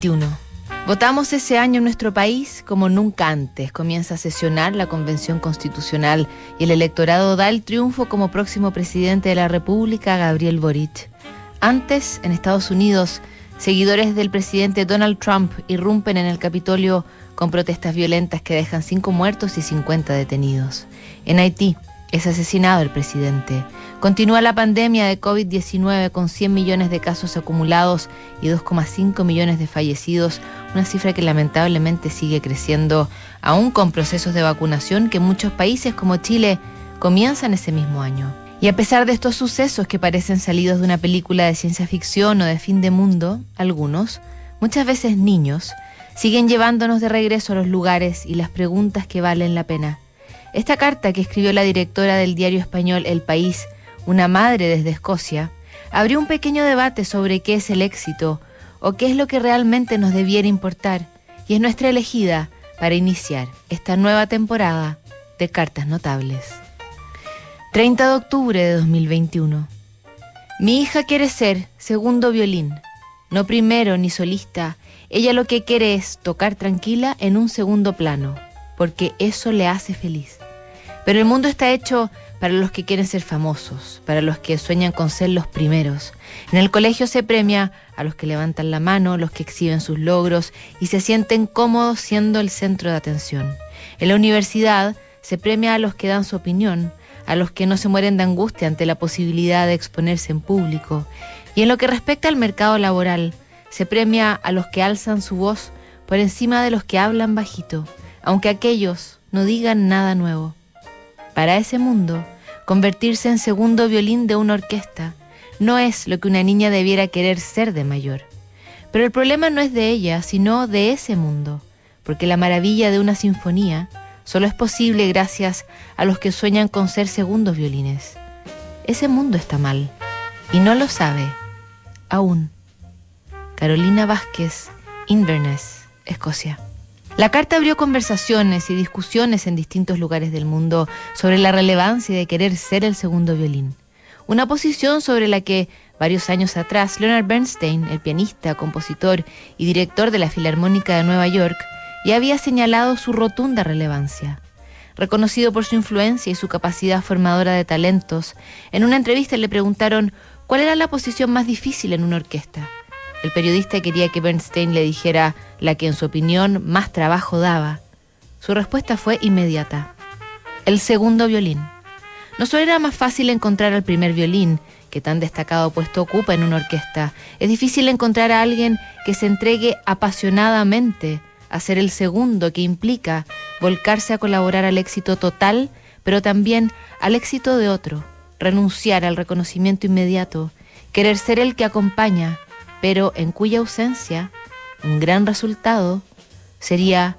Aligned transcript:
21. 0.00 0.28
Votamos 0.86 1.32
ese 1.32 1.58
año 1.58 1.78
en 1.78 1.82
nuestro 1.82 2.14
país 2.14 2.62
como 2.64 2.88
nunca 2.88 3.30
antes. 3.30 3.72
Comienza 3.72 4.14
a 4.14 4.16
sesionar 4.16 4.76
la 4.76 4.86
Convención 4.86 5.40
Constitucional 5.40 6.28
y 6.56 6.64
el 6.64 6.70
electorado 6.70 7.34
da 7.34 7.48
el 7.48 7.64
triunfo 7.64 8.08
como 8.08 8.30
próximo 8.30 8.70
presidente 8.70 9.30
de 9.30 9.34
la 9.34 9.48
República, 9.48 10.16
Gabriel 10.16 10.60
Boric. 10.60 11.10
Antes, 11.58 12.20
en 12.22 12.30
Estados 12.30 12.70
Unidos, 12.70 13.20
seguidores 13.58 14.14
del 14.14 14.30
presidente 14.30 14.86
Donald 14.86 15.18
Trump 15.18 15.50
irrumpen 15.66 16.16
en 16.16 16.26
el 16.26 16.38
Capitolio 16.38 17.04
con 17.34 17.50
protestas 17.50 17.92
violentas 17.92 18.40
que 18.40 18.54
dejan 18.54 18.84
cinco 18.84 19.10
muertos 19.10 19.58
y 19.58 19.62
50 19.62 20.12
detenidos. 20.12 20.86
En 21.24 21.40
Haití, 21.40 21.76
es 22.12 22.26
asesinado 22.28 22.82
el 22.82 22.90
presidente. 22.90 23.64
Continúa 24.00 24.40
la 24.40 24.52
pandemia 24.52 25.06
de 25.06 25.20
COVID-19 25.20 26.12
con 26.12 26.28
100 26.28 26.54
millones 26.54 26.88
de 26.88 27.00
casos 27.00 27.36
acumulados 27.36 28.08
y 28.40 28.46
2,5 28.46 29.24
millones 29.24 29.58
de 29.58 29.66
fallecidos, 29.66 30.40
una 30.72 30.84
cifra 30.84 31.12
que 31.12 31.22
lamentablemente 31.22 32.08
sigue 32.08 32.40
creciendo, 32.40 33.08
aún 33.42 33.72
con 33.72 33.90
procesos 33.90 34.34
de 34.34 34.42
vacunación 34.42 35.10
que 35.10 35.18
muchos 35.18 35.52
países 35.52 35.94
como 35.94 36.16
Chile 36.18 36.60
comienzan 37.00 37.54
ese 37.54 37.72
mismo 37.72 38.00
año. 38.00 38.32
Y 38.60 38.68
a 38.68 38.76
pesar 38.76 39.04
de 39.04 39.12
estos 39.12 39.34
sucesos 39.34 39.88
que 39.88 39.98
parecen 39.98 40.38
salidos 40.38 40.78
de 40.78 40.84
una 40.84 40.98
película 40.98 41.46
de 41.46 41.56
ciencia 41.56 41.88
ficción 41.88 42.40
o 42.40 42.44
de 42.44 42.60
fin 42.60 42.80
de 42.80 42.92
mundo, 42.92 43.40
algunos, 43.56 44.20
muchas 44.60 44.86
veces 44.86 45.16
niños, 45.16 45.72
siguen 46.14 46.48
llevándonos 46.48 47.00
de 47.00 47.08
regreso 47.08 47.52
a 47.52 47.56
los 47.56 47.66
lugares 47.66 48.26
y 48.26 48.36
las 48.36 48.48
preguntas 48.48 49.08
que 49.08 49.20
valen 49.20 49.56
la 49.56 49.64
pena. 49.64 49.98
Esta 50.54 50.76
carta 50.76 51.12
que 51.12 51.20
escribió 51.20 51.52
la 51.52 51.62
directora 51.62 52.16
del 52.16 52.36
diario 52.36 52.60
español 52.60 53.04
El 53.04 53.22
País, 53.22 53.66
una 54.06 54.28
madre 54.28 54.68
desde 54.68 54.90
Escocia, 54.90 55.50
abrió 55.90 56.18
un 56.18 56.26
pequeño 56.26 56.64
debate 56.64 57.04
sobre 57.04 57.40
qué 57.40 57.54
es 57.54 57.70
el 57.70 57.82
éxito 57.82 58.40
o 58.80 58.94
qué 58.94 59.10
es 59.10 59.16
lo 59.16 59.26
que 59.26 59.38
realmente 59.38 59.98
nos 59.98 60.12
debiera 60.12 60.48
importar, 60.48 61.06
y 61.46 61.54
es 61.54 61.60
nuestra 61.60 61.88
elegida 61.88 62.50
para 62.78 62.94
iniciar 62.94 63.48
esta 63.70 63.96
nueva 63.96 64.26
temporada 64.26 64.98
de 65.38 65.48
Cartas 65.48 65.86
Notables. 65.86 66.54
30 67.72 68.08
de 68.08 68.14
octubre 68.14 68.62
de 68.62 68.74
2021. 68.74 69.66
Mi 70.60 70.80
hija 70.80 71.04
quiere 71.04 71.28
ser 71.28 71.68
segundo 71.78 72.30
violín, 72.32 72.74
no 73.30 73.46
primero 73.46 73.96
ni 73.96 74.10
solista. 74.10 74.76
Ella 75.10 75.32
lo 75.32 75.44
que 75.44 75.64
quiere 75.64 75.94
es 75.94 76.18
tocar 76.18 76.54
tranquila 76.54 77.16
en 77.20 77.36
un 77.36 77.48
segundo 77.48 77.94
plano 77.94 78.34
porque 78.78 79.12
eso 79.18 79.50
le 79.50 79.66
hace 79.66 79.92
feliz. 79.92 80.37
Pero 81.08 81.20
el 81.20 81.24
mundo 81.24 81.48
está 81.48 81.70
hecho 81.70 82.10
para 82.38 82.52
los 82.52 82.70
que 82.70 82.84
quieren 82.84 83.06
ser 83.06 83.22
famosos, 83.22 84.02
para 84.04 84.20
los 84.20 84.36
que 84.36 84.58
sueñan 84.58 84.92
con 84.92 85.08
ser 85.08 85.30
los 85.30 85.46
primeros. 85.46 86.12
En 86.52 86.58
el 86.58 86.70
colegio 86.70 87.06
se 87.06 87.22
premia 87.22 87.72
a 87.96 88.04
los 88.04 88.14
que 88.14 88.26
levantan 88.26 88.70
la 88.70 88.78
mano, 88.78 89.16
los 89.16 89.30
que 89.30 89.42
exhiben 89.42 89.80
sus 89.80 89.98
logros 89.98 90.52
y 90.80 90.88
se 90.88 91.00
sienten 91.00 91.46
cómodos 91.46 91.98
siendo 91.98 92.40
el 92.40 92.50
centro 92.50 92.90
de 92.90 92.96
atención. 92.98 93.56
En 93.98 94.08
la 94.08 94.16
universidad 94.16 94.96
se 95.22 95.38
premia 95.38 95.72
a 95.72 95.78
los 95.78 95.94
que 95.94 96.08
dan 96.08 96.24
su 96.24 96.36
opinión, 96.36 96.92
a 97.24 97.36
los 97.36 97.52
que 97.52 97.64
no 97.64 97.78
se 97.78 97.88
mueren 97.88 98.18
de 98.18 98.24
angustia 98.24 98.68
ante 98.68 98.84
la 98.84 98.96
posibilidad 98.96 99.66
de 99.66 99.72
exponerse 99.72 100.32
en 100.32 100.42
público. 100.42 101.06
Y 101.54 101.62
en 101.62 101.68
lo 101.68 101.78
que 101.78 101.86
respecta 101.86 102.28
al 102.28 102.36
mercado 102.36 102.76
laboral, 102.76 103.32
se 103.70 103.86
premia 103.86 104.34
a 104.34 104.52
los 104.52 104.66
que 104.66 104.82
alzan 104.82 105.22
su 105.22 105.36
voz 105.36 105.72
por 106.04 106.18
encima 106.18 106.62
de 106.62 106.70
los 106.70 106.84
que 106.84 106.98
hablan 106.98 107.34
bajito 107.34 107.86
aunque 108.22 108.50
aquellos 108.50 109.20
no 109.32 109.46
digan 109.46 109.88
nada 109.88 110.14
nuevo. 110.14 110.54
Para 111.38 111.56
ese 111.56 111.78
mundo, 111.78 112.26
convertirse 112.64 113.28
en 113.28 113.38
segundo 113.38 113.88
violín 113.88 114.26
de 114.26 114.34
una 114.34 114.54
orquesta 114.54 115.14
no 115.60 115.78
es 115.78 116.08
lo 116.08 116.18
que 116.18 116.26
una 116.26 116.42
niña 116.42 116.68
debiera 116.68 117.06
querer 117.06 117.38
ser 117.38 117.72
de 117.74 117.84
mayor. 117.84 118.22
Pero 118.90 119.04
el 119.04 119.12
problema 119.12 119.48
no 119.48 119.60
es 119.60 119.72
de 119.72 119.88
ella, 119.88 120.20
sino 120.22 120.66
de 120.66 120.90
ese 120.90 121.14
mundo, 121.14 121.62
porque 122.02 122.26
la 122.26 122.36
maravilla 122.36 122.90
de 122.90 122.98
una 122.98 123.14
sinfonía 123.14 123.88
solo 124.24 124.48
es 124.48 124.54
posible 124.54 125.06
gracias 125.06 125.64
a 125.96 126.04
los 126.04 126.18
que 126.18 126.32
sueñan 126.32 126.66
con 126.66 126.88
ser 126.88 127.06
segundos 127.06 127.56
violines. 127.56 128.16
Ese 128.82 129.06
mundo 129.06 129.36
está 129.36 129.58
mal, 129.58 129.92
y 130.52 130.58
no 130.58 130.74
lo 130.74 130.88
sabe, 130.88 131.24
aún. 132.08 132.50
Carolina 133.54 134.06
Vázquez, 134.06 134.70
Inverness, 135.06 135.82
Escocia. 136.04 136.58
La 137.18 137.30
carta 137.30 137.56
abrió 137.56 137.76
conversaciones 137.76 138.70
y 138.70 138.76
discusiones 138.76 139.48
en 139.48 139.56
distintos 139.56 139.98
lugares 139.98 140.30
del 140.30 140.44
mundo 140.44 140.88
sobre 141.16 141.36
la 141.36 141.50
relevancia 141.50 142.16
de 142.16 142.26
querer 142.26 142.54
ser 142.54 142.84
el 142.84 142.94
segundo 142.94 143.34
violín. 143.34 143.74
Una 144.28 144.46
posición 144.46 145.00
sobre 145.00 145.26
la 145.26 145.40
que 145.40 145.68
varios 145.98 146.30
años 146.30 146.56
atrás 146.56 147.00
Leonard 147.00 147.26
Bernstein, 147.26 147.88
el 147.88 147.98
pianista, 147.98 148.54
compositor 148.54 149.24
y 149.56 149.66
director 149.66 150.12
de 150.12 150.20
la 150.20 150.30
Filarmónica 150.30 150.96
de 150.96 151.02
Nueva 151.02 151.26
York, 151.26 151.56
ya 152.04 152.14
había 152.14 152.38
señalado 152.38 152.96
su 152.96 153.12
rotunda 153.12 153.64
relevancia. 153.64 154.40
Reconocido 154.94 155.50
por 155.50 155.64
su 155.64 155.74
influencia 155.74 156.30
y 156.30 156.36
su 156.36 156.46
capacidad 156.46 157.02
formadora 157.02 157.50
de 157.54 157.64
talentos, 157.64 158.36
en 158.70 158.84
una 158.84 158.94
entrevista 158.94 159.36
le 159.36 159.48
preguntaron 159.48 160.12
cuál 160.46 160.60
era 160.60 160.76
la 160.76 160.86
posición 160.86 161.32
más 161.32 161.48
difícil 161.48 161.92
en 161.94 162.04
una 162.04 162.14
orquesta. 162.14 162.68
El 163.22 163.32
periodista 163.32 163.80
quería 163.80 164.08
que 164.08 164.20
Bernstein 164.20 164.74
le 164.74 164.82
dijera 164.82 165.34
la 165.58 165.74
que 165.74 165.86
en 165.86 165.94
su 165.94 166.06
opinión 166.06 166.62
más 166.64 166.92
trabajo 166.92 167.38
daba. 167.38 167.80
Su 168.40 168.54
respuesta 168.54 168.96
fue 168.96 169.18
inmediata. 169.22 169.94
El 170.64 170.78
segundo 170.78 171.26
violín. 171.26 171.60
No 172.38 172.46
solo 172.46 172.62
era 172.62 172.78
más 172.78 172.94
fácil 172.94 173.30
encontrar 173.30 173.72
al 173.72 173.82
primer 173.82 174.12
violín, 174.12 174.60
que 174.90 175.00
tan 175.00 175.18
destacado 175.18 175.70
puesto 175.70 176.00
ocupa 176.02 176.34
en 176.34 176.44
una 176.44 176.56
orquesta, 176.56 177.12
es 177.40 177.48
difícil 177.48 177.88
encontrar 177.88 178.30
a 178.30 178.42
alguien 178.42 178.78
que 179.04 179.14
se 179.14 179.26
entregue 179.26 179.76
apasionadamente 179.86 181.20
a 181.50 181.60
ser 181.60 181.78
el 181.78 181.90
segundo, 181.90 182.52
que 182.52 182.60
implica 182.60 183.26
volcarse 183.60 184.14
a 184.14 184.18
colaborar 184.18 184.64
al 184.64 184.78
éxito 184.78 185.16
total, 185.16 185.68
pero 186.04 186.22
también 186.22 186.70
al 187.00 187.16
éxito 187.16 187.58
de 187.58 187.68
otro, 187.68 188.04
renunciar 188.38 189.04
al 189.04 189.16
reconocimiento 189.16 189.86
inmediato, 189.86 190.52
querer 190.92 191.18
ser 191.18 191.40
el 191.40 191.56
que 191.56 191.64
acompaña, 191.64 192.38
pero 192.80 193.12
en 193.16 193.32
cuya 193.32 193.58
ausencia 193.58 194.30
un 194.84 195.00
gran 195.00 195.26
resultado 195.26 196.02
sería 196.60 197.16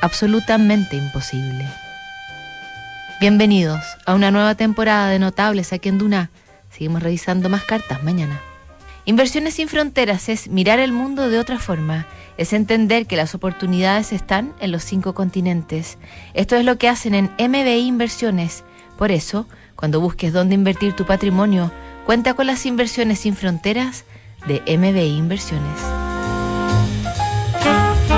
absolutamente 0.00 0.96
imposible. 0.96 1.66
Bienvenidos 3.20 3.80
a 4.06 4.14
una 4.14 4.30
nueva 4.30 4.54
temporada 4.54 5.08
de 5.08 5.18
Notables 5.18 5.72
aquí 5.72 5.88
en 5.88 5.98
Duna. 5.98 6.30
Seguimos 6.70 7.02
revisando 7.02 7.48
más 7.48 7.62
cartas 7.64 8.02
mañana. 8.02 8.40
Inversiones 9.04 9.54
sin 9.54 9.68
fronteras 9.68 10.28
es 10.28 10.48
mirar 10.48 10.78
el 10.78 10.92
mundo 10.92 11.28
de 11.28 11.38
otra 11.38 11.58
forma, 11.58 12.06
es 12.36 12.52
entender 12.52 13.06
que 13.06 13.16
las 13.16 13.34
oportunidades 13.34 14.12
están 14.12 14.52
en 14.60 14.70
los 14.70 14.84
cinco 14.84 15.12
continentes. 15.12 15.98
Esto 16.34 16.56
es 16.56 16.64
lo 16.64 16.78
que 16.78 16.88
hacen 16.88 17.14
en 17.14 17.30
MBI 17.38 17.86
Inversiones. 17.86 18.64
Por 18.96 19.10
eso, 19.10 19.46
cuando 19.74 20.00
busques 20.00 20.32
dónde 20.32 20.54
invertir 20.54 20.94
tu 20.94 21.04
patrimonio, 21.04 21.72
cuenta 22.06 22.34
con 22.34 22.46
las 22.46 22.64
inversiones 22.64 23.20
sin 23.20 23.34
fronteras 23.34 24.04
de 24.46 24.62
MBI 24.76 25.16
Inversiones. 25.16 26.01